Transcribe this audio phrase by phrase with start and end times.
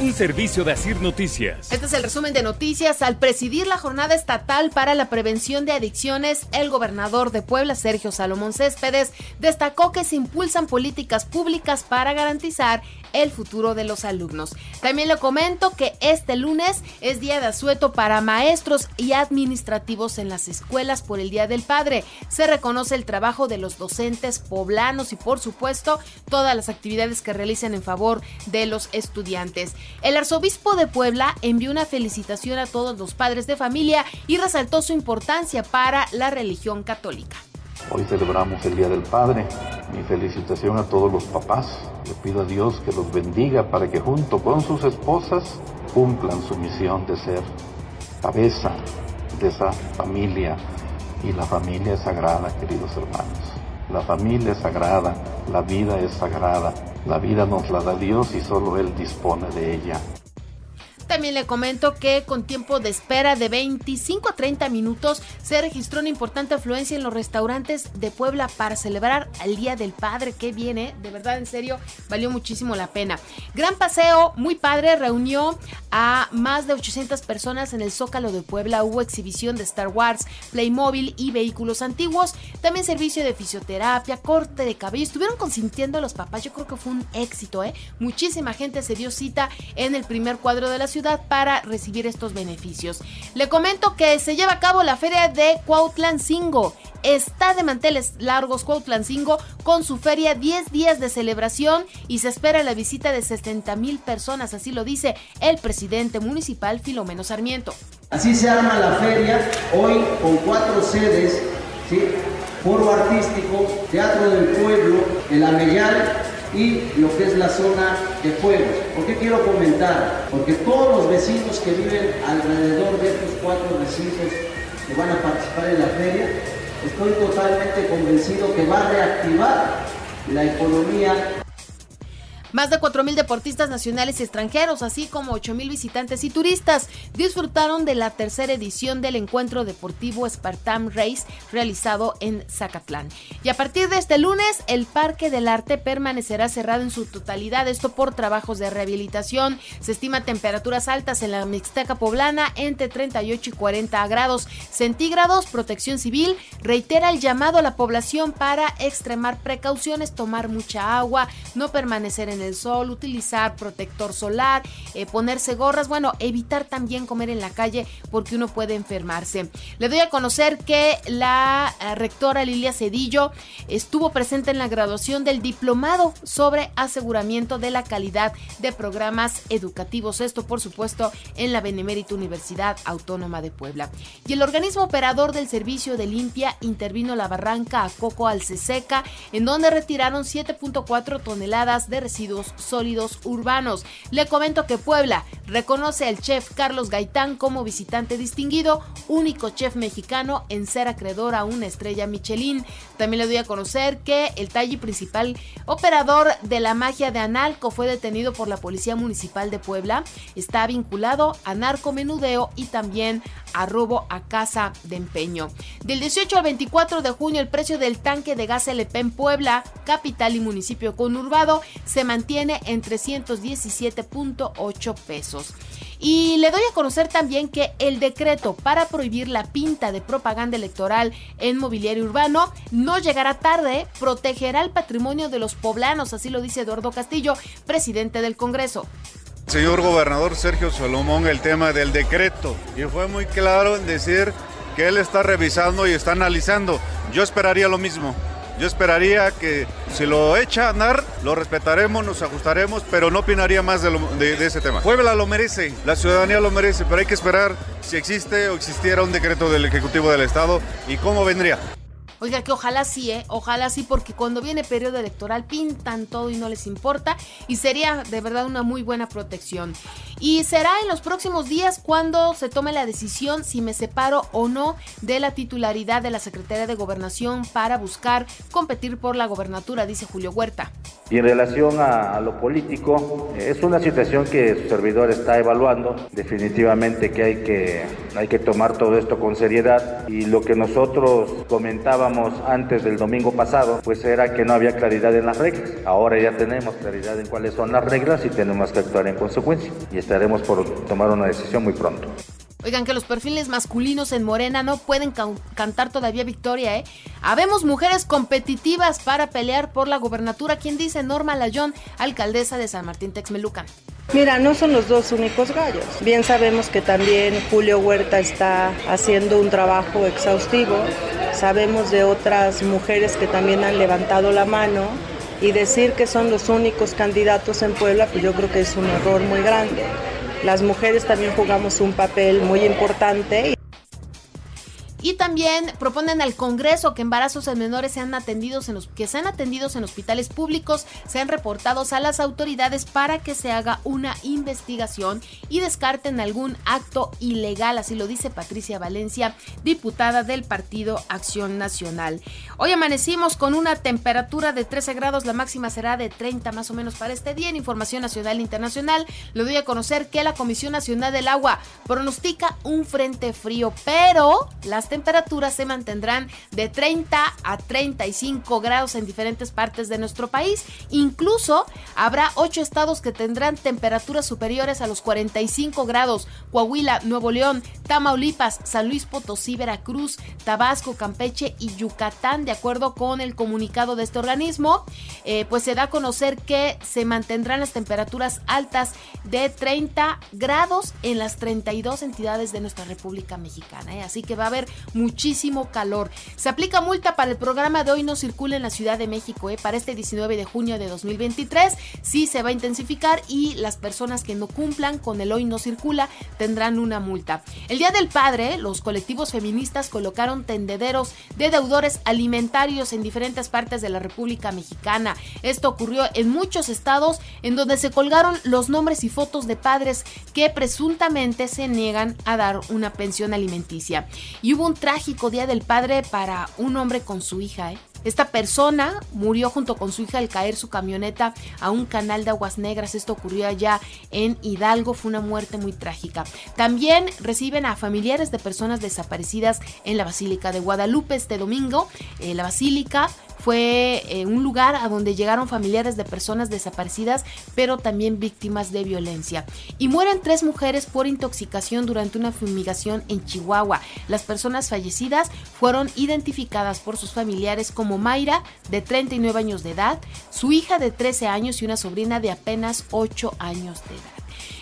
[0.00, 1.72] un servicio de Asir Noticias.
[1.72, 3.00] Este es el resumen de noticias.
[3.02, 8.12] Al presidir la jornada estatal para la prevención de adicciones, el gobernador de Puebla, Sergio
[8.12, 12.82] Salomón Céspedes, destacó que se impulsan políticas públicas para garantizar
[13.12, 14.54] el futuro de los alumnos.
[14.82, 20.28] También le comento que este lunes es día de asueto para maestros y administrativos en
[20.28, 22.04] las escuelas por el Día del Padre.
[22.28, 27.32] Se reconoce el trabajo de los docentes poblanos y por supuesto todas las actividades que
[27.32, 29.74] realicen en favor de los estudiantes.
[30.02, 34.82] El arzobispo de Puebla envió una felicitación a todos los padres de familia y resaltó
[34.82, 37.36] su importancia para la religión católica.
[37.90, 39.46] Hoy celebramos el Día del Padre.
[39.92, 41.66] Mi felicitación a todos los papás.
[42.04, 45.60] Le pido a Dios que los bendiga para que junto con sus esposas
[45.94, 47.42] cumplan su misión de ser
[48.20, 48.72] cabeza
[49.40, 50.56] de esa familia.
[51.22, 53.65] Y la familia sagrada, queridos hermanos.
[53.92, 55.14] La familia es sagrada,
[55.52, 56.74] la vida es sagrada.
[57.06, 60.00] La vida nos la da Dios y solo Él dispone de ella.
[61.06, 66.00] También le comento que con tiempo de espera de 25 a 30 minutos se registró
[66.00, 70.32] una importante afluencia en los restaurantes de Puebla para celebrar el Día del Padre.
[70.32, 73.20] Que viene, de verdad, en serio, valió muchísimo la pena.
[73.54, 75.58] Gran paseo, muy padre, reunió
[75.92, 78.82] a más de 800 personas en el Zócalo de Puebla.
[78.82, 82.34] Hubo exhibición de Star Wars, Playmobil y vehículos antiguos.
[82.60, 85.04] También servicio de fisioterapia, corte de cabello.
[85.04, 86.42] Estuvieron consintiendo a los papás.
[86.42, 87.74] Yo creo que fue un éxito, ¿eh?
[88.00, 92.32] Muchísima gente se dio cita en el primer cuadro de la ciudad para recibir estos
[92.32, 93.00] beneficios.
[93.34, 96.74] Le comento que se lleva a cabo la feria de Cuautlancingo.
[97.02, 102.62] Está de manteles largos Cuautlancingo con su feria 10 días de celebración y se espera
[102.62, 107.74] la visita de 60 mil personas, así lo dice el presidente municipal Filomeno Sarmiento.
[108.10, 111.42] Así se arma la feria hoy con cuatro sedes,
[112.64, 118.74] foro artístico, teatro del pueblo, el Ameyal y lo que es la zona de juegos.
[118.94, 120.28] ¿Por qué quiero comentar?
[120.30, 124.32] Porque todos los vecinos que viven alrededor de estos cuatro recintos
[124.86, 126.28] que van a participar en la feria,
[126.84, 129.86] estoy totalmente convencido que va a reactivar
[130.32, 131.14] la economía
[132.52, 137.94] más de 4.000 deportistas nacionales y extranjeros, así como 8.000 visitantes y turistas, disfrutaron de
[137.94, 143.08] la tercera edición del encuentro deportivo Spartan Race realizado en Zacatlán.
[143.42, 147.68] Y a partir de este lunes, el Parque del Arte permanecerá cerrado en su totalidad,
[147.68, 149.58] esto por trabajos de rehabilitación.
[149.80, 155.46] Se estima temperaturas altas en la Mixteca poblana entre 38 y 40 grados centígrados.
[155.46, 161.70] Protección Civil reitera el llamado a la población para extremar precauciones, tomar mucha agua, no
[161.72, 164.62] permanecer en el sol, utilizar protector solar,
[164.94, 169.50] eh, ponerse gorras, bueno, evitar también comer en la calle porque uno puede enfermarse.
[169.78, 173.32] Le doy a conocer que la eh, rectora Lilia Cedillo
[173.68, 180.20] estuvo presente en la graduación del diplomado sobre aseguramiento de la calidad de programas educativos.
[180.20, 183.90] Esto, por supuesto, en la Benemérita Universidad Autónoma de Puebla.
[184.26, 189.44] Y el organismo operador del servicio de limpia intervino la barranca a Coco Alceseca, en
[189.44, 192.25] donde retiraron 7.4 toneladas de residuos
[192.56, 193.84] sólidos urbanos.
[194.10, 200.44] Le comento que Puebla reconoce al chef Carlos Gaitán como visitante distinguido, único chef mexicano
[200.48, 202.64] en ser acreedor a una estrella Michelin.
[202.96, 205.36] También le doy a conocer que el talle principal
[205.66, 210.04] operador de la magia de Analco fue detenido por la Policía Municipal de Puebla.
[210.34, 213.22] Está vinculado a narcomenudeo y también
[213.56, 215.48] a robo a casa de empeño.
[215.84, 219.64] Del 18 al 24 de junio el precio del tanque de gas LP en Puebla,
[219.84, 225.54] capital y municipio conurbado, se mantiene en 317.8 pesos.
[225.98, 230.58] Y le doy a conocer también que el decreto para prohibir la pinta de propaganda
[230.58, 236.42] electoral en mobiliario urbano no llegará tarde, protegerá el patrimonio de los poblanos, así lo
[236.42, 237.32] dice Eduardo Castillo,
[237.64, 238.86] presidente del Congreso.
[239.56, 244.34] Señor gobernador Sergio Solomón, el tema del decreto, y fue muy claro en decir
[244.76, 246.78] que él está revisando y está analizando.
[247.14, 248.14] Yo esperaría lo mismo.
[248.60, 253.62] Yo esperaría que si lo echa a andar, lo respetaremos, nos ajustaremos, pero no opinaría
[253.62, 254.82] más de, ese tema.
[254.82, 259.04] Puebla lo merece, la ciudadanía lo merece, pero hay que esperar si existe o existiera
[259.04, 261.58] un decreto del Ejecutivo del Estado y cómo vendría.
[262.20, 263.24] Oiga, que ojalá sí, ¿eh?
[263.28, 267.16] Ojalá sí, porque cuando viene periodo electoral pintan todo y no les importa
[267.48, 269.74] y sería de verdad una muy buena protección.
[270.18, 274.48] Y será en los próximos días cuando se tome la decisión si me separo o
[274.48, 279.86] no de la titularidad de la Secretaría de Gobernación para buscar competir por la gobernatura,
[279.86, 280.72] dice Julio Huerta.
[281.10, 285.94] Y en relación a, lo político, es una situación que su servidor está evaluando.
[286.12, 287.84] Definitivamente que hay, que
[288.16, 290.08] hay que tomar todo esto con seriedad.
[290.08, 295.14] Y lo que nosotros comentábamos antes del domingo pasado, pues era que no había claridad
[295.14, 295.70] en las reglas.
[295.84, 299.72] Ahora ya tenemos claridad en cuáles son las reglas y tenemos que actuar en consecuencia.
[299.92, 302.08] Y estaremos por tomar una decisión muy pronto.
[302.64, 305.12] Oigan, que los perfiles masculinos en Morena no pueden
[305.54, 306.84] cantar todavía victoria, ¿eh?
[307.22, 310.56] Habemos mujeres competitivas para pelear por la gubernatura.
[310.56, 311.04] ¿Quién dice?
[311.04, 313.66] Norma Layón, alcaldesa de San Martín Texmelucan.
[314.12, 315.84] Mira, no son los dos únicos gallos.
[316.00, 320.76] Bien sabemos que también Julio Huerta está haciendo un trabajo exhaustivo.
[321.32, 324.86] Sabemos de otras mujeres que también han levantado la mano
[325.42, 328.86] y decir que son los únicos candidatos en Puebla, pues yo creo que es un
[328.86, 329.82] error muy grande.
[330.44, 333.54] Las mujeres también jugamos un papel muy importante.
[335.26, 339.74] También proponen al Congreso que embarazos en menores sean atendidos en los que sean atendidos
[339.74, 345.58] en hospitales públicos, sean reportados a las autoridades para que se haga una investigación y
[345.58, 349.34] descarten algún acto ilegal, así lo dice Patricia Valencia,
[349.64, 352.22] diputada del Partido Acción Nacional.
[352.56, 356.74] Hoy amanecimos con una temperatura de 13 grados, la máxima será de 30 más o
[356.74, 357.48] menos para este día.
[357.48, 361.58] En Información Nacional e Internacional, le doy a conocer que la Comisión Nacional del Agua
[361.84, 365.15] pronostica un frente frío, pero las temperaturas
[365.50, 370.64] se mantendrán de 30 a 35 grados en diferentes partes de nuestro país.
[370.90, 371.66] Incluso
[371.96, 376.28] habrá ocho estados que tendrán temperaturas superiores a los 45 grados.
[376.52, 382.44] Coahuila, Nuevo León, Tamaulipas, San Luis Potosí, Veracruz, Tabasco, Campeche y Yucatán.
[382.44, 384.84] De acuerdo con el comunicado de este organismo,
[385.24, 388.92] eh, pues se da a conocer que se mantendrán las temperaturas altas
[389.24, 393.96] de 30 grados en las 32 entidades de nuestra República Mexicana.
[393.96, 394.02] ¿eh?
[394.02, 396.10] Así que va a haber muchísimo calor.
[396.36, 399.50] Se aplica multa para el programa de Hoy No Circula en la Ciudad de México,
[399.50, 399.58] ¿eh?
[399.60, 401.74] para este 19 de junio de 2023.
[402.02, 405.58] Sí se va a intensificar y las personas que no cumplan con el Hoy No
[405.58, 407.42] Circula tendrán una multa.
[407.68, 413.80] El Día del Padre, los colectivos feministas colocaron tendederos de deudores alimentarios en diferentes partes
[413.80, 415.16] de la República Mexicana.
[415.42, 420.04] Esto ocurrió en muchos estados en donde se colgaron los nombres y fotos de padres
[420.32, 424.08] que presuntamente se niegan a dar una pensión alimenticia.
[424.42, 427.72] Y hubo un trágico Día del Padre para un hombre con su hija.
[427.72, 427.78] ¿eh?
[428.06, 432.30] Esta persona murió junto con su hija al caer su camioneta a un canal de
[432.30, 432.94] aguas negras.
[432.94, 433.80] Esto ocurrió allá
[434.12, 434.94] en Hidalgo.
[434.94, 436.22] Fue una muerte muy trágica.
[436.54, 441.88] También reciben a familiares de personas desaparecidas en la Basílica de Guadalupe este domingo.
[442.20, 443.10] Eh, la Basílica
[443.46, 448.82] fue eh, un lugar a donde llegaron familiares de personas desaparecidas, pero también víctimas de
[448.82, 449.46] violencia.
[449.78, 453.80] Y mueren tres mujeres por intoxicación durante una fumigación en Chihuahua.
[454.08, 460.00] Las personas fallecidas fueron identificadas por sus familiares como Mayra, de 39 años de edad,
[460.30, 464.15] su hija de 13 años y una sobrina de apenas 8 años de edad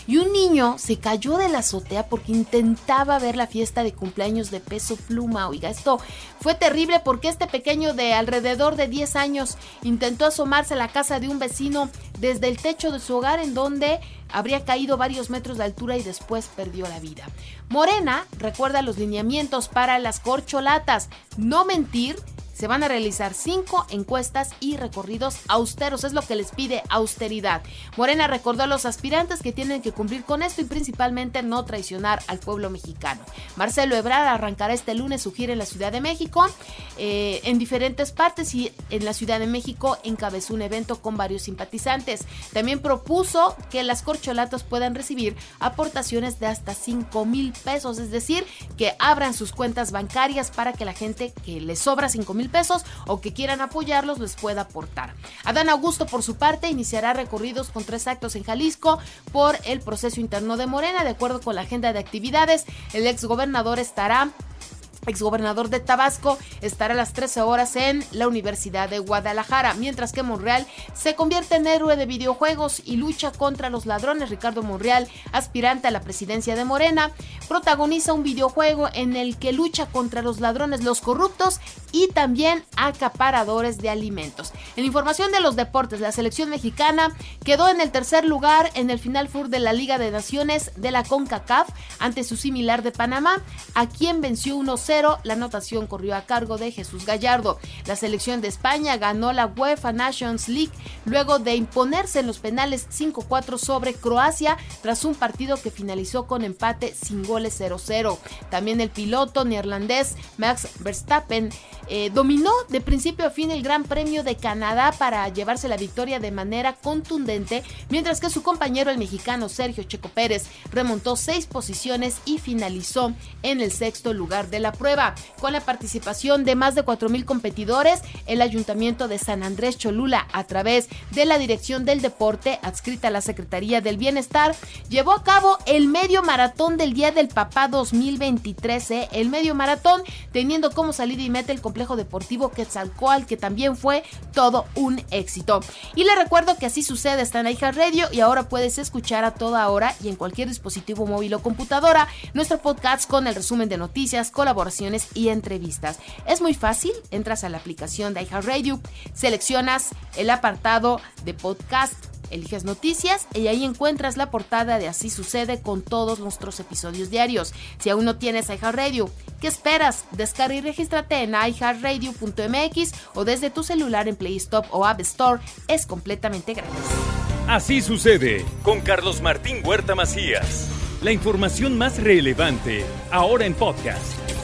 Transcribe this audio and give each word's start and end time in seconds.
y 0.07 0.19
un 0.19 0.33
niño 0.33 0.77
se 0.79 0.99
cayó 0.99 1.37
de 1.37 1.49
la 1.49 1.59
azotea 1.59 2.09
porque 2.09 2.33
intentaba 2.33 3.19
ver 3.19 3.37
la 3.37 3.47
fiesta 3.47 3.83
de 3.83 3.93
cumpleaños 3.93 4.51
de 4.51 4.61
peso 4.61 4.97
pluma. 4.97 5.49
Oiga, 5.49 5.71
esto 5.71 5.99
fue 6.41 6.55
terrible 6.55 7.01
porque 7.05 7.29
este 7.29 7.47
pequeño 7.47 7.95
de 7.95 8.13
alrededor 8.13 8.77
de 8.77 8.89
10 8.89 9.17
años 9.17 9.57
intentó 9.83 10.27
asomarse 10.27 10.75
a 10.75 10.79
la 10.79 10.89
casa 10.89 11.21
de 11.21 11.29
un 11.29 11.39
vecino 11.39 11.91
desde 12.19 12.49
el 12.49 12.59
techo 12.59 12.93
de 12.93 13.01
su 13.01 13.17
hogar 13.17 13.41
en 13.41 13.55
donde 13.55 14.01
habría 14.31 14.65
caído 14.65 14.97
varios 14.97 15.31
metros 15.31 15.59
de 15.59 15.65
altura 15.65 15.97
y 15.97 16.03
después 16.03 16.51
perdió 16.55 16.87
la 16.89 17.01
vida. 17.01 17.25
Morena 17.69 18.27
recuerda 18.39 18.83
los 18.83 18.99
lineamientos 18.99 19.69
para 19.69 19.99
las 19.99 20.21
corcholatas, 20.21 21.09
no 21.37 21.65
mentir, 21.65 22.17
se 22.55 22.67
van 22.67 22.83
a 22.83 22.89
realizar 22.89 23.35
cinco 23.35 23.87
encuestas 23.91 24.51
y 24.61 24.79
recorridos 24.79 25.37
austeros, 25.49 26.05
es 26.05 26.15
lo 26.15 26.23
que 26.23 26.37
les 26.37 26.53
pide 26.53 26.83
austeridad. 26.89 27.63
Morena 27.97 28.29
recordó 28.29 28.63
a 28.63 28.67
los 28.67 28.87
aspirantes 28.87 29.43
que 29.43 29.53
tienen 29.53 29.83
que 29.83 29.93
cumplir 29.93 30.25
con 30.25 30.43
esto 30.43 30.63
y 30.63 30.65
principalmente 30.65 31.43
no 31.43 31.65
traicionar 31.65 32.23
al 32.29 32.39
pueblo 32.39 32.71
mexicano. 32.71 33.21
Marcelo 33.57 33.97
Ebrard 33.97 34.29
arrancará 34.29 34.73
este 34.73 34.95
lunes 34.95 35.21
su 35.23 35.33
gira 35.33 35.53
en 35.53 35.59
la 35.59 35.67
Ciudad 35.67 35.93
de 35.93 36.01
México, 36.01 36.47
eh, 36.97 37.41
en 37.45 37.59
diferentes 37.59 38.13
partes 38.13 38.55
y 38.55 38.73
en 38.91 39.05
la 39.05 39.13
Ciudad 39.13 39.39
de 39.39 39.47
México 39.47 39.99
encabezó 40.05 40.55
un 40.55 40.63
evento 40.63 41.01
con 41.01 41.17
varios 41.17 41.43
simpatizantes. 41.43 42.23
También 42.53 42.81
propuso 42.81 43.57
que 43.71 43.83
las 43.83 44.03
corcholatas 44.03 44.63
puedan 44.63 44.95
recibir 44.95 45.37
aportaciones 45.61 46.39
de 46.41 46.47
hasta 46.47 46.75
5 46.75 47.25
mil 47.25 47.53
pesos, 47.65 47.99
es 47.99 48.11
decir, 48.11 48.45
que 48.77 48.95
abran 48.99 49.35
sus 49.35 49.53
cuentas 49.53 49.93
bancarias 49.93 50.51
para 50.51 50.73
que 50.73 50.85
la 50.85 50.93
gente 50.93 51.33
que 51.45 51.61
les 51.61 51.79
sobra 51.79 52.09
5 52.09 52.33
mil 52.35 52.51
pesos 52.51 52.83
o 53.07 53.21
que 53.21 53.33
quieran 53.33 53.61
apoyarlos 53.61 54.19
les 54.19 54.37
pueda 54.37 54.63
aportar. 54.63 55.15
Adán 55.45 55.69
Augusto, 55.69 56.07
por 56.07 56.23
su 56.23 56.37
parte, 56.37 56.69
iniciará 56.69 57.13
recorridos 57.13 57.71
con 57.71 57.85
tres 57.85 58.07
actos 58.07 58.37
en 58.37 58.45
Jalisco 58.45 58.99
por 59.33 59.59
el 59.65 59.81
proceso 59.81 60.21
interno 60.21 60.57
de 60.57 60.67
Morena. 60.67 61.05
De 61.05 61.11
acuerdo 61.11 61.41
con 61.41 61.55
la 61.55 61.63
agenda 61.63 61.93
de 61.93 61.99
actividades, 61.99 62.65
el 62.93 63.07
exgobernador 63.07 63.79
estará 63.79 64.31
exgobernador 65.07 65.69
de 65.69 65.81
Tabasco, 65.81 66.39
estará 66.61 66.95
a 66.95 66.97
las 66.97 67.13
13 67.13 67.43
horas 67.43 67.77
en 67.77 68.05
la 68.13 68.29
Universidad 68.29 68.89
de 68.89 68.99
Guadalajara, 68.99 69.75
mientras 69.75 70.13
que 70.13 70.23
Monreal 70.23 70.67
se 70.95 71.15
convierte 71.15 71.57
en 71.57 71.67
héroe 71.67 71.97
de 71.97 72.07
videojuegos 72.07 72.83
y 72.85 72.97
lucha 72.97 73.33
contra 73.33 73.71
los 73.71 73.87
ladrones. 73.87 74.31
Ricardo 74.31 74.63
Monreal, 74.63 75.09
aspirante 75.33 75.89
a 75.89 75.91
la 75.91 76.01
presidencia 76.01 76.57
de 76.57 76.65
Morena, 76.65 77.11
protagoniza 77.49 78.13
un 78.13 78.23
videojuego 78.23 78.89
en 78.95 79.17
el 79.17 79.37
que 79.37 79.53
lucha 79.53 79.87
contra 79.87 80.23
los 80.23 80.41
ladrones, 80.41 80.83
los 80.83 81.01
corruptos 81.01 81.61
y 81.93 82.09
también 82.09 82.65
acaparadores 82.77 83.79
de 83.79 83.91
alimentos. 83.91 84.53
En 84.77 84.85
información 84.85 85.31
de 85.33 85.41
los 85.41 85.57
deportes, 85.57 86.01
la 86.01 86.13
selección 86.13 86.51
mexicana 86.51 87.15
quedó 87.45 87.69
en 87.69 87.81
el 87.81 87.91
tercer 87.91 88.25
lugar 88.25 88.71
en 88.75 88.91
el 88.91 88.99
Final 88.99 89.29
Four 89.29 89.49
de 89.49 89.61
la 89.61 89.73
Liga 89.73 89.99
de 89.99 90.11
Naciones 90.11 90.73
de 90.77 90.91
la 90.91 91.05
CONCACAF 91.05 91.69
ante 91.99 92.25
su 92.25 92.37
similar 92.37 92.83
de 92.83 92.93
Panamá, 92.93 93.43
a 93.75 93.89
quien 93.89 94.21
venció 94.21 94.57
1-0. 94.57 94.94
La 95.25 95.33
anotación 95.33 95.89
corrió 95.89 96.15
a 96.15 96.23
cargo 96.23 96.57
de 96.57 96.71
Jesús 96.71 97.05
Gallardo. 97.05 97.59
La 97.87 97.97
selección 97.97 98.41
de 98.41 98.47
España 98.47 98.97
ganó 98.97 99.33
la 99.33 99.47
UEFA 99.47 99.93
Nations 99.93 100.49
League 100.49 100.71
luego 101.05 101.41
de 101.41 101.57
imponerse 101.57 102.21
en 102.21 102.29
los 102.29 102.39
penales 102.39 102.87
5-4 102.91 103.59
sobre 103.59 103.95
Croacia 103.95 104.57
tras 104.83 105.05
un 105.05 105.17
partido 105.17 105.61
que 105.61 105.73
finalizó 105.73 106.29
con 106.29 106.45
empate 106.45 106.95
sin 106.95 107.25
goles 107.25 107.61
0-0. 107.61 108.17
También 108.51 108.81
el 108.81 108.89
piloto 108.89 109.45
neerlandés 109.45 110.15
Max 110.39 110.69
Verstappen 110.79 111.51
eh, 111.89 112.11
dominó 112.15 112.53
de 112.69 112.81
principio 112.81 113.27
a 113.27 113.31
fin 113.31 113.51
el 113.51 113.65
Gran 113.65 113.83
Premio 113.83 114.23
de 114.23 114.37
Canadá 114.37 114.95
para 114.97 115.29
llevarse 115.29 115.69
la 115.69 115.77
victoria 115.77 116.21
de 116.21 116.31
manera 116.31 116.75
contundente, 116.77 117.65
mientras 117.91 118.21
que 118.21 118.31
su 118.31 118.45
compañero 118.45 118.93
el 118.93 118.99
mexicano 118.99 119.49
Sergio 119.49 119.83
Checo 119.83 120.09
Pérez 120.09 120.47
remontó 120.71 121.17
seis 121.17 121.47
posiciones 121.47 122.19
y 122.25 122.39
finalizó 122.39 123.13
en 123.43 123.61
el 123.61 123.73
sexto 123.73 124.13
lugar 124.13 124.51
de 124.51 124.61
la 124.61 124.71
prueba. 124.71 124.84
Con 125.41 125.55
la 125.55 125.63
participación 125.63 126.45
de 126.45 126.57
más 126.57 126.75
de 126.75 126.85
4.000 126.85 127.25
competidores, 127.25 128.03
el 128.27 128.43
Ayuntamiento 128.43 129.09
de 129.09 129.19
San 129.19 129.43
Andrés 129.43 129.79
Cholula, 129.79 130.29
a 130.31 130.45
través 130.45 130.89
de 131.13 131.25
la 131.25 131.39
Dirección 131.39 131.87
del 131.87 132.03
Deporte 132.03 132.59
adscrita 132.63 133.09
a 133.09 133.11
la 133.11 133.23
Secretaría 133.23 133.81
del 133.81 133.97
Bienestar, 133.97 134.55
llevó 134.91 135.13
a 135.13 135.25
cabo 135.25 135.57
el 135.65 135.89
medio 135.89 136.23
maratón 136.23 136.77
del 136.77 136.93
Día 136.93 137.13
del 137.13 137.29
Papá 137.29 137.69
2023, 137.69 138.91
¿eh? 138.91 139.09
el 139.13 139.31
medio 139.31 139.55
maratón 139.55 140.03
teniendo 140.33 140.71
como 140.71 140.93
salida 140.93 141.23
y 141.23 141.31
meta 141.31 141.53
el 141.53 141.63
complejo 141.63 141.97
deportivo 141.97 142.51
Quetzalcoatl, 142.51 143.25
que 143.25 143.39
también 143.39 143.79
fue 143.79 144.05
todo 144.35 144.67
un 144.75 145.03
éxito. 145.11 145.61
Y 145.95 146.05
le 146.05 146.15
recuerdo 146.15 146.59
que 146.59 146.67
así 146.67 146.83
sucede 146.83 147.23
está 147.23 147.41
en 147.41 147.49
iHeart 147.49 147.77
Radio 147.77 148.09
y 148.13 148.21
ahora 148.21 148.51
puedes 148.51 148.77
escuchar 148.77 149.25
a 149.25 149.33
toda 149.33 149.67
hora 149.71 149.95
y 150.03 150.09
en 150.09 150.17
cualquier 150.17 150.49
dispositivo 150.49 151.07
móvil 151.07 151.33
o 151.33 151.43
computadora 151.43 152.07
nuestro 152.35 152.59
podcast 152.59 153.09
con 153.09 153.27
el 153.27 153.35
resumen 153.35 153.71
de 153.71 153.79
noticias, 153.79 154.31
y 155.15 155.29
entrevistas. 155.29 155.99
Es 156.27 156.41
muy 156.41 156.55
fácil, 156.55 156.93
entras 157.11 157.45
a 157.45 157.49
la 157.49 157.59
aplicación 157.59 158.15
de 158.15 158.23
iHeartRadio, 158.23 158.81
seleccionas 159.15 159.91
el 160.17 160.31
apartado 160.31 161.01
de 161.25 161.35
podcast 161.35 161.95
eliges 162.31 162.65
noticias 162.65 163.27
y 163.35 163.47
ahí 163.47 163.65
encuentras 163.65 164.17
la 164.17 164.31
portada 164.31 164.79
de 164.79 164.89
Así 164.89 165.11
sucede 165.11 165.61
con 165.61 165.83
todos 165.83 166.19
nuestros 166.19 166.61
episodios 166.61 167.11
diarios. 167.11 167.55
Si 167.79 167.91
aún 167.91 168.05
no 168.05 168.17
tienes 168.17 168.49
iHeartRadio, 168.49 169.11
¿qué 169.41 169.47
esperas? 169.47 170.05
Descarga 170.13 170.55
y 170.55 170.61
regístrate 170.61 171.23
en 171.23 171.35
iHeartRadio.mx 171.35 172.93
o 173.15 173.25
desde 173.25 173.51
tu 173.51 173.63
celular 173.63 174.09
en 174.09 174.17
Play 174.17 174.37
Store 174.37 174.67
o 174.71 174.85
App 174.85 175.01
Store. 175.01 175.41
Es 175.69 175.87
completamente 175.87 176.55
gratis. 176.55 176.75
Así 177.49 177.83
sucede 177.83 178.45
con 178.63 178.81
Carlos 178.81 179.21
Martín 179.21 179.63
Huerta 179.65 179.95
Macías. 179.95 180.69
La 181.03 181.13
información 181.13 181.77
más 181.77 182.03
relevante 182.03 182.85
ahora 183.11 183.45
en 183.45 183.55
podcast. 183.55 184.44